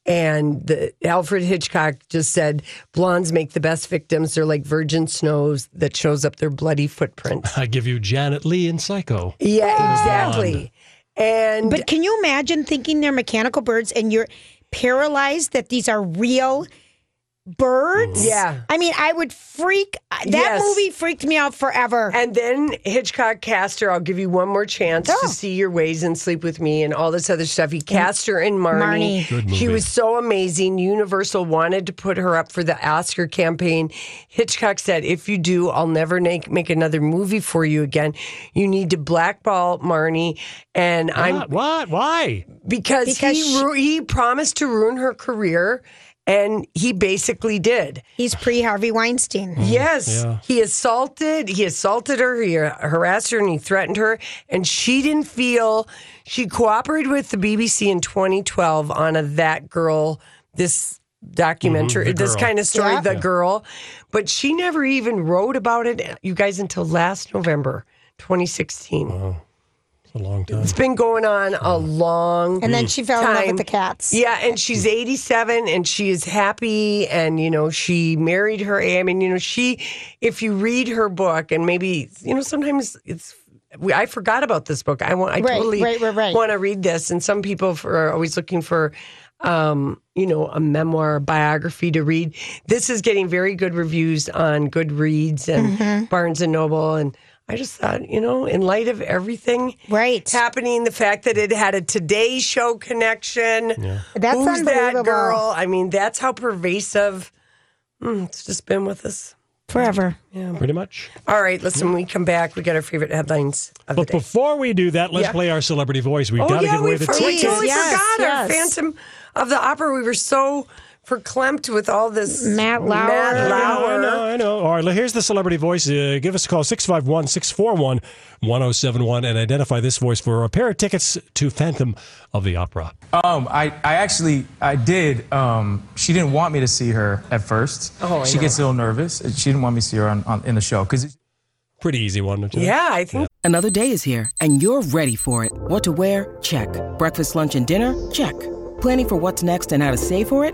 [0.06, 4.34] And the, Alfred Hitchcock just said, "Blondes make the best victims.
[4.34, 8.68] They're like virgin snows that shows up their bloody footprint." I give you Janet Leigh
[8.68, 9.36] in Psycho.
[9.40, 10.72] Yeah, exactly.
[11.16, 14.28] And But can you imagine thinking they're mechanical birds and you're
[14.72, 16.66] paralyzed that these are real
[17.48, 18.20] birds?
[18.20, 18.28] Mm-hmm.
[18.30, 18.62] Yeah.
[18.70, 19.98] I mean, I would freak.
[20.12, 20.62] Uh, that Yes.
[20.64, 22.12] movie freaked me out forever.
[22.14, 23.92] And then Hitchcock cast her.
[23.92, 25.18] I'll give you one more chance Oh.
[25.24, 27.72] to see your ways and sleep with me and all this other stuff.
[27.72, 28.82] He cast her in Marnie.
[29.26, 29.30] Marnie.
[29.30, 29.68] Good She movie.
[29.70, 30.78] was so amazing.
[30.78, 33.90] Universal wanted to put her up for the Oscar campaign.
[34.28, 38.14] Hitchcock said, "If you do, I'll never make make another movie for you again.
[38.54, 40.38] You need to blackball Marnie."
[40.76, 41.50] And I'm What?
[41.50, 41.90] What?
[41.90, 42.46] Why?
[42.68, 45.82] because, Because he she- ru- he promised to ruin her career,
[46.28, 48.02] and he basically did.
[48.16, 49.56] He's pre Harvey Weinstein.
[49.60, 50.40] Yes, Yeah.
[50.44, 51.50] he assaulted.
[51.50, 52.42] He assaulted her.
[52.42, 54.20] He harassed her, and he threatened her.
[54.50, 55.88] And she didn't feel.
[56.24, 60.20] She cooperated with the BBC in 2012 on a "That Girl."
[60.56, 61.00] This
[61.34, 63.02] documentary, Mhm, this kind of story, Yeah.
[63.02, 63.64] "The Girl,"
[64.12, 66.02] but she never even wrote about it.
[66.22, 67.86] You guys until last November,
[68.18, 69.36] 2016.
[70.14, 70.60] It's a long time.
[70.62, 72.56] It's been going on a long.
[72.60, 72.66] Time.
[72.66, 73.48] And then she fell in love time.
[73.48, 74.14] with the cats.
[74.14, 79.04] Yeah, and she's 87 and she is happy and you know she married her I
[79.04, 79.80] mean you know she
[80.20, 83.36] if you read her book and maybe you know sometimes it's
[83.80, 85.02] we- I forgot about this book.
[85.02, 86.36] I want I Right, totally right, right, right.
[86.36, 88.92] want to read this and some people for, are always looking for
[89.44, 92.36] um, you know, a memoir, a biography to read.
[92.68, 96.06] This is getting very good reviews on Goodreads and Mm-hmm.
[96.06, 97.18] Barnes and Noble and
[97.52, 100.28] I just thought, you know, in light of everything Right.
[100.30, 104.00] happening, the fact that it had a Today Show connection.
[104.16, 105.54] That's Who's that girl?
[105.56, 107.32] I mean, that's how pervasive
[108.02, 109.36] mm, it's just been with us.
[109.68, 110.18] Forever.
[110.34, 111.10] Yeah, Pretty much.
[111.28, 114.12] All right, listen, when we come back, we got our favorite headlines of the But
[114.12, 115.32] before we do that, let's Yeah.
[115.32, 116.30] play our celebrity voice.
[116.32, 117.44] We've oh, got to yeah, give away the for- we tickets.
[117.44, 118.50] totally Yes, forgot our.
[118.50, 118.96] Phantom
[119.36, 119.94] of the Opera.
[119.94, 120.68] We were so
[121.12, 123.08] verklempt with all this Matt Lauer.
[123.08, 123.94] Matt I know, Lauer.
[123.94, 124.60] I know, I know.
[124.60, 125.90] All right, here's the celebrity voice.
[125.90, 128.00] Uh, give us a call, 651 641
[128.42, 131.96] 1071, and identify this voice for a pair of tickets to Phantom
[132.34, 132.94] of the Opera.
[133.14, 135.32] Um, I, I actually, I did.
[135.32, 137.94] Um, she didn't want me to see her at first.
[138.02, 138.42] Oh, I she know.
[138.42, 139.20] gets a little nervous.
[139.38, 141.18] She didn't want me to see her on, on in the show because
[141.82, 142.42] Pretty easy one.
[142.42, 142.68] don't you think?
[142.68, 145.52] Yeah, I think Another day is here, and you're ready for it.
[145.54, 146.38] What to wear?
[146.42, 146.70] Check.
[147.00, 147.96] Breakfast, lunch, and dinner?
[148.12, 148.36] Check.
[148.82, 150.54] Planning for what's next and how to save for it?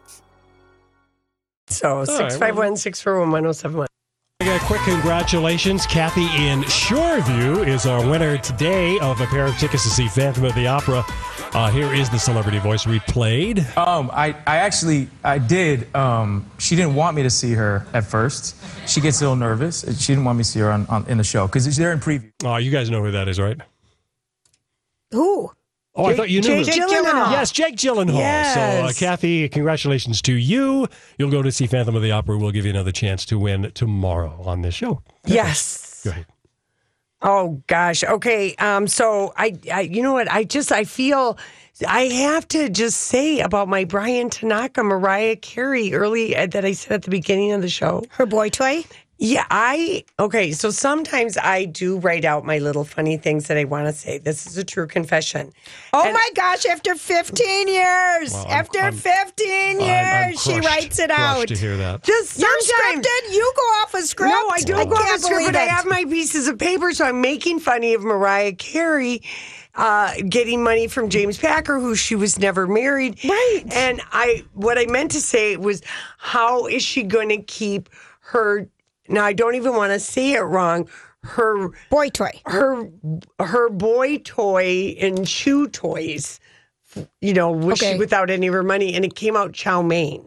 [1.71, 1.97] So.
[1.97, 3.87] right, 651 641 1071.
[4.41, 5.85] I got quick congratulations.
[5.85, 10.45] Kathy in Shoreview is our winner today of a pair of tickets to see Phantom
[10.45, 11.05] of the Opera.
[11.53, 13.59] Uh, here is the celebrity voice replayed.
[13.77, 15.93] um, I, I actually, I did.
[15.95, 18.55] Um, she didn't want me to see her at first.
[18.87, 19.81] She gets a little nervous.
[20.01, 21.99] She didn't want me to see her on, on in the show because they're in
[21.99, 22.31] preview.
[22.43, 23.57] Oh, you guys know who that is, right?
[25.11, 25.51] Who?
[25.93, 26.63] Oh, I thought you knew.
[26.63, 27.31] Jake who- Gyllenhaal.
[27.31, 28.53] Yes, Jake Gyllenhaal.
[28.53, 30.87] So, uh, Kathy, congratulations to you.
[31.17, 32.37] You'll go to see Phantom of the Opera.
[32.37, 35.01] We'll give you another chance to win tomorrow on this show.
[35.25, 36.01] Yes.
[36.05, 36.25] Go ahead.
[37.21, 38.03] Oh gosh.
[38.03, 38.55] Okay.
[38.55, 38.87] Um.
[38.87, 40.31] So I, I, you know what?
[40.31, 41.37] I just, I feel,
[41.87, 46.71] I have to just say about my Bryan Tanaka, Mariah Carey, early uh, that I
[46.71, 48.03] said at the beginning of the show.
[48.09, 48.85] Her boy toy?
[49.23, 49.45] Yeah.
[49.51, 50.03] I.
[50.19, 50.51] Okay.
[50.51, 54.17] So sometimes I do write out my little funny things that I want to say.
[54.17, 55.53] This is a true confession.
[55.93, 58.33] Oh And- my gosh, after 15 years.
[58.33, 61.47] Well, I'm- after I'm- 15 years, I'm- I'm she writes it crushed out.
[61.49, 62.03] to hear that.
[62.03, 63.05] Just You're sometimes.
[63.05, 63.33] scripted?
[63.35, 64.31] You go off a script?
[64.31, 66.91] No, I don't go off can't script, believe but I have my pieces of paper,
[66.91, 69.21] so I'm making funny of Mariah Carey.
[69.73, 73.17] uh, getting money from James Packer, who she was never married.
[73.23, 73.63] Right.
[73.71, 75.81] And I, what I meant to say was,
[76.17, 77.87] how is she going to keep
[78.19, 78.67] her?
[79.11, 80.87] Now I don't even want to say it wrong.
[81.23, 82.41] Her boy toy.
[82.45, 82.89] Her
[83.39, 86.39] her boy toy and shoe toys.
[87.21, 87.93] You know, was Okay.
[87.93, 90.25] she without any of her money, and it came out chow mein.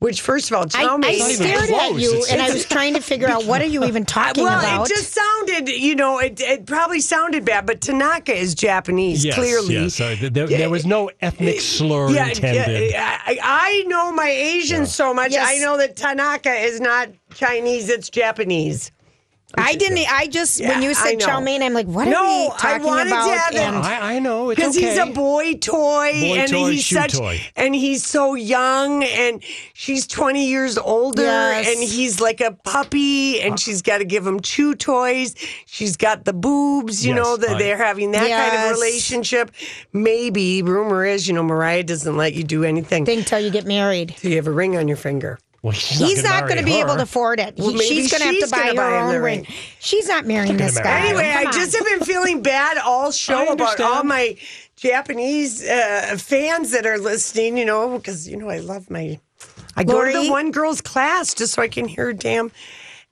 [0.00, 3.00] Which, first of all, I, chow I stared at you and I was trying to
[3.00, 4.72] figure out what are you even talking well, about?
[4.72, 9.24] Well, it just sounded, you know, it, it probably sounded bad, but Tanaka is Japanese,
[9.24, 9.74] Yes, clearly.
[9.74, 9.96] yes.
[9.96, 12.92] Th- there, there was no ethnic slur Yeah, intended.
[12.92, 15.32] yeah, I, I know my Asian so much.
[15.32, 15.48] Yes.
[15.50, 18.92] I know that Tanaka is not Chinese; it's Japanese.
[19.56, 19.98] I didn't.
[20.12, 21.44] I just when you said chow know.
[21.46, 23.26] mein, I'm like, what no, are we I talking wanted about?
[23.32, 23.84] to have And- it.
[23.88, 24.90] I, I know Because okay.
[24.90, 27.40] he's a boy toy, Boy and toy, he's shoe such, toy.
[27.56, 29.42] and he's so young, and
[29.72, 31.66] she's twenty years older, Yes.
[31.66, 35.34] and he's like a puppy, and uh, she's got to give him chew toys.
[35.64, 39.50] She's got the boobs, you Yes, know that they're having that kind of relationship.
[39.94, 43.64] Maybe rumor is, you know, Mariah doesn't let you do anything Thing till you get
[43.66, 44.14] married.
[44.18, 45.38] till you have a ring on your finger.
[45.62, 47.56] Well, he's He's not going to be able to afford it.
[47.58, 49.42] Well, she's going to have to buy gonna buy her own ring.
[49.42, 49.46] ring.
[49.80, 51.08] She's not marrying gonna this guy.
[51.08, 54.36] Anyway, I just have been feeling bad all show about all my
[54.76, 59.18] Japanese uh, fans that are listening, you know, because, you know, I love my.
[59.76, 62.52] I go to the one girl's class just so I can hear her damn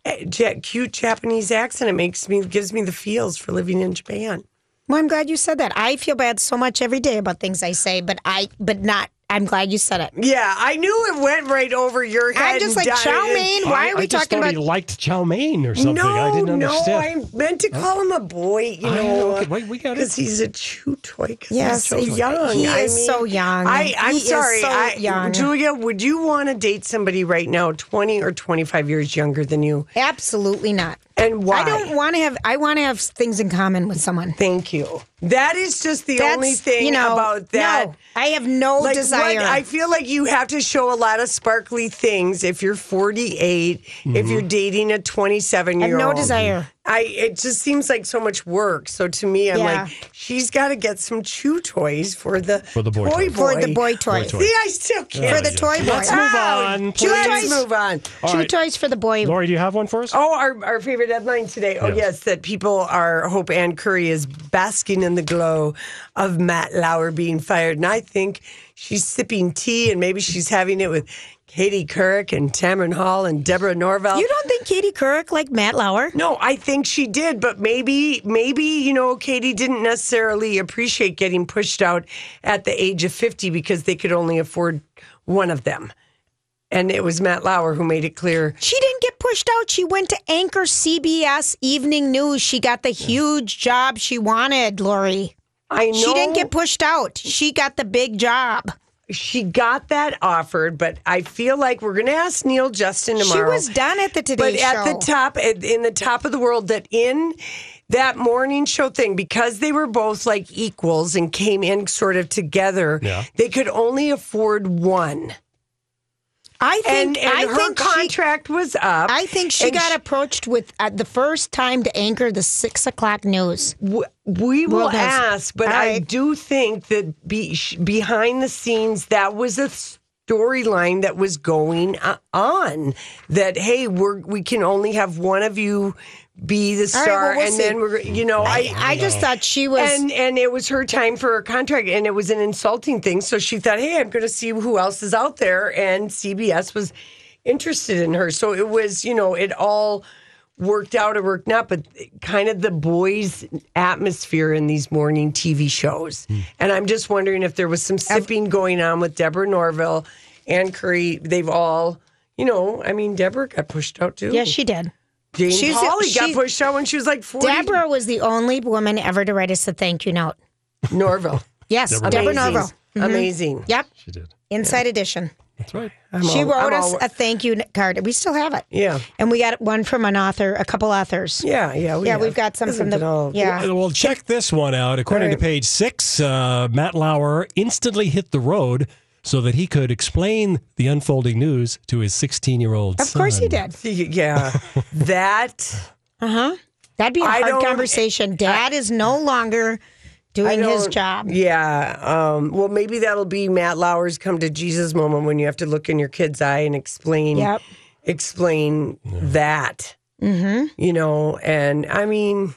[0.05, 1.90] uh, cute Japanese accent.
[1.90, 4.44] It makes me, gives me the feels for living in Japan.
[4.88, 5.72] Well, I'm glad you said that.
[5.74, 9.11] I feel bad so much every day about things I say, but I, but not.
[9.28, 10.10] I'm glad you said it.
[10.24, 12.54] Yeah, I knew it went right over your head.
[12.54, 13.64] I'm just like di- chow mein.
[13.68, 14.60] Why I, are we I just talking thought about?
[14.62, 15.94] he liked chow mein or something.
[15.96, 17.26] No, I didn't no, understand.
[17.34, 19.02] I meant to call him a boy, you I know.
[19.02, 19.94] know, okay, wait, we got it.
[19.96, 21.36] Because he's a chew toy.
[21.40, 22.54] 'cause Yes, he's so he's- young.
[22.56, 23.66] he I is mean, so young.
[23.66, 25.32] I, I'm He is sorry, so I, young.
[25.32, 25.74] Julia.
[25.74, 29.88] Would you want to date somebody right now, 20 or 25 years younger than you?
[29.96, 30.98] Absolutely not.
[31.18, 31.62] And why?
[31.62, 32.36] I don't want to have.
[32.44, 34.32] I want to have things in common with someone.
[34.34, 35.00] Thank you.
[35.22, 37.86] That is just the That's, only thing you know, about that.
[37.88, 39.36] No, I have no Like, desire.
[39.36, 42.74] what- I feel like you have to show a lot of sparkly things if you're
[42.76, 44.48] 48, if you're mm-hmm.
[44.48, 45.98] dating a 27 year old.
[45.98, 46.68] no desire.
[46.89, 48.89] I it just seems like so much work.
[48.89, 49.82] So to me, I'm Yeah.
[49.84, 53.32] like, she's got to get some chew toys for the For the boy toy toy.
[53.55, 54.22] For the boy toy.
[54.24, 54.39] toy.
[54.41, 55.37] See, I still can't.
[55.37, 55.84] For the toy boy.
[55.93, 57.26] Let's move on, Chew please.
[57.28, 58.01] Let's move on.
[58.22, 58.49] All Two right.
[58.49, 59.24] toys for the boy.
[59.24, 60.12] Lori, do you have one for us?
[60.14, 61.78] Oh, our, our favorite headline today.
[61.78, 61.97] Oh, Yes.
[61.97, 62.20] yes.
[62.20, 65.74] that people are, Hope Ann Curry is basking in the glow
[66.14, 67.76] of Matt Lauer being fired.
[67.78, 68.41] And I think
[68.74, 71.07] she's sipping tea and maybe she's having it with
[71.57, 74.18] Katie Couric and Tamron Hall and Deborah Norville.
[74.18, 76.11] You don't think Katie Couric like Matt Lauer?
[76.12, 81.46] No, I think she did, but maybe, maybe you know, Katie didn't necessarily appreciate getting
[81.46, 82.04] pushed out
[82.44, 84.82] at the age of fifty because they could only afford
[85.24, 85.90] one of them,
[86.70, 88.54] and it was Matt Lauer who made it clear.
[88.61, 89.70] She didn't get pushed out.
[89.70, 92.42] She went to anchor CBS Evening News.
[92.42, 95.34] She got the huge job she wanted, Lori.
[95.70, 97.16] I know She didn't get pushed out.
[97.16, 98.72] She got the big job.
[99.11, 103.50] She got that offered, but I feel like we're going to ask Neal Justin tomorrow.
[103.50, 104.66] She was done at the Today but Show.
[104.66, 107.34] at the top, at- in the top of the world, that in
[107.90, 112.28] that morning show thing, because they were both like equals and came in sort of
[112.28, 113.22] together, Yeah.
[113.36, 115.32] they could only afford one.
[116.61, 119.11] I think and, and I her think she, contract was up.
[119.11, 122.86] I think she got sh- approached with uh, the first time to anchor the six
[122.86, 123.74] o'clock news.
[123.82, 128.42] w- we will World has- ask, but All I do think that be, sh- behind
[128.42, 129.70] the scenes, that was a
[130.26, 132.94] storyline that was going uh, on.
[133.28, 135.94] That hey, we're we can only have one of you
[136.44, 137.62] be the All right, star, well, we'll and see.
[137.62, 139.88] then we're you know I, I just thought she was.
[139.88, 143.20] and and it was her time for a contract, and it was an insulting thing.
[143.20, 146.74] So she thought, "Hey, I'm going to see who else is out there," and CBS
[146.74, 146.92] was
[147.44, 148.30] interested in her.
[148.30, 150.04] So it was, you know, it all
[150.59, 151.86] worked out or worked not, but
[152.22, 153.44] kind of the boys'
[153.74, 156.26] atmosphere in these morning TV shows.
[156.59, 160.07] And I'm just wondering if there was some sipping going on with Deborah Norville
[160.46, 161.16] and Curry.
[161.16, 162.00] They've all,
[162.38, 164.30] you know, I mean, Deborah got pushed out too.
[164.32, 164.90] yeah, she did.
[165.34, 167.46] Jane she's- Pauley got pushed out when she was like 40.
[167.46, 170.34] Deborah was the only woman ever to write us a thank you note.
[170.90, 171.42] Norville.
[171.68, 172.52] Yes, Deborah Deborah, Amazing.
[172.54, 172.72] Norville.
[172.96, 173.04] Mhm.
[173.04, 173.64] Amazing.
[173.66, 174.34] Yep, She did.
[174.50, 175.32] Inside Edition.
[175.59, 175.90] That's right.
[176.16, 178.04] I'm she all- wrote I'm us all- a thank you card.
[178.04, 178.64] We still have it.
[178.70, 178.98] Yeah.
[179.18, 181.42] And we got one from an author, a couple authors.
[181.44, 182.20] Yeah, yeah, we yeah, have.
[182.20, 183.06] we've got some Isn't from the.
[183.06, 183.66] all- yeah.
[183.72, 184.98] Well, check this one out.
[184.98, 188.88] According to page six, uh, Matt Lauer instantly hit the road
[189.22, 193.38] so that he could explain the unfolding news to his 16 year old Of course
[193.38, 193.74] he did.
[193.84, 194.56] Yeah.
[194.92, 195.90] that
[196.20, 196.56] Uh huh.
[196.96, 198.36] That'd be a I hard conversation.
[198.36, 199.78] Dad is no longer
[200.37, 201.28] doing his job.
[201.30, 201.99] Yeah.
[202.01, 205.66] Um, well, maybe that'll be Matt Lauer's come to Jesus moment when you have to
[205.66, 207.61] look in your kid's eye and explain Yep.
[208.05, 209.97] explain that.
[210.22, 210.66] Mm-hmm.
[210.82, 212.55] You know, and I mean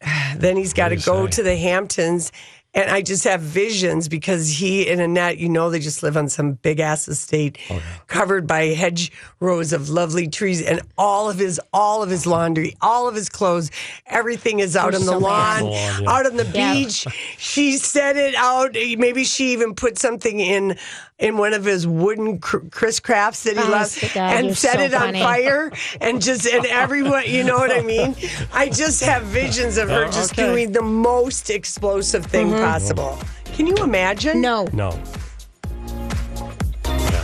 [0.36, 1.30] then he's got to What do you go say?
[1.36, 2.32] to the Hamptons.
[2.78, 6.28] And I just have visions because he and Annette, you know, they just live on
[6.28, 9.10] some big ass estate Oh, covered by hedge
[9.40, 13.28] rows of lovely trees and all of his all of his laundry, all of his
[13.28, 13.72] clothes,
[14.06, 15.60] everything is out They're on the so lawn, bad.
[15.60, 16.10] The lawn, yeah.
[16.12, 16.72] out on the Yeah.
[16.74, 17.06] beach.
[17.36, 18.74] She set it out.
[18.74, 20.78] Maybe she even put something in
[21.18, 24.82] in one of his wooden cr- Chris-Crafts that he Oh, loves God, and set so
[24.82, 28.14] it on fire and just and everyone, you know what I mean?
[28.52, 30.46] I just have visions of her Oh, just okay.
[30.46, 32.58] doing the most explosive thing mm-hmm.
[32.64, 33.18] possible.
[33.54, 34.40] Can you imagine?
[34.40, 34.68] No.
[34.72, 34.90] No.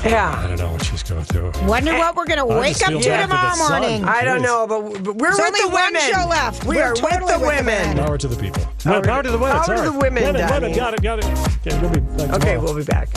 [0.04, 0.38] Yeah.
[0.44, 1.52] I don't know what she's going through.
[1.66, 3.80] Wonder what we're going to wake up to bad for the tomorrow son.
[3.80, 4.04] morning.
[4.04, 6.02] I don't know, but, but we're There's with only the one women.
[6.12, 6.64] show left.
[6.66, 7.96] We We're are totally with the with women.
[7.96, 8.62] Power to the people.
[8.82, 9.62] Power Power, to- to the women.
[9.62, 10.74] power to the women, Women, women.
[10.74, 11.24] Got it, got it.
[11.66, 13.08] Okay, we'll be back Okay, we'll be back.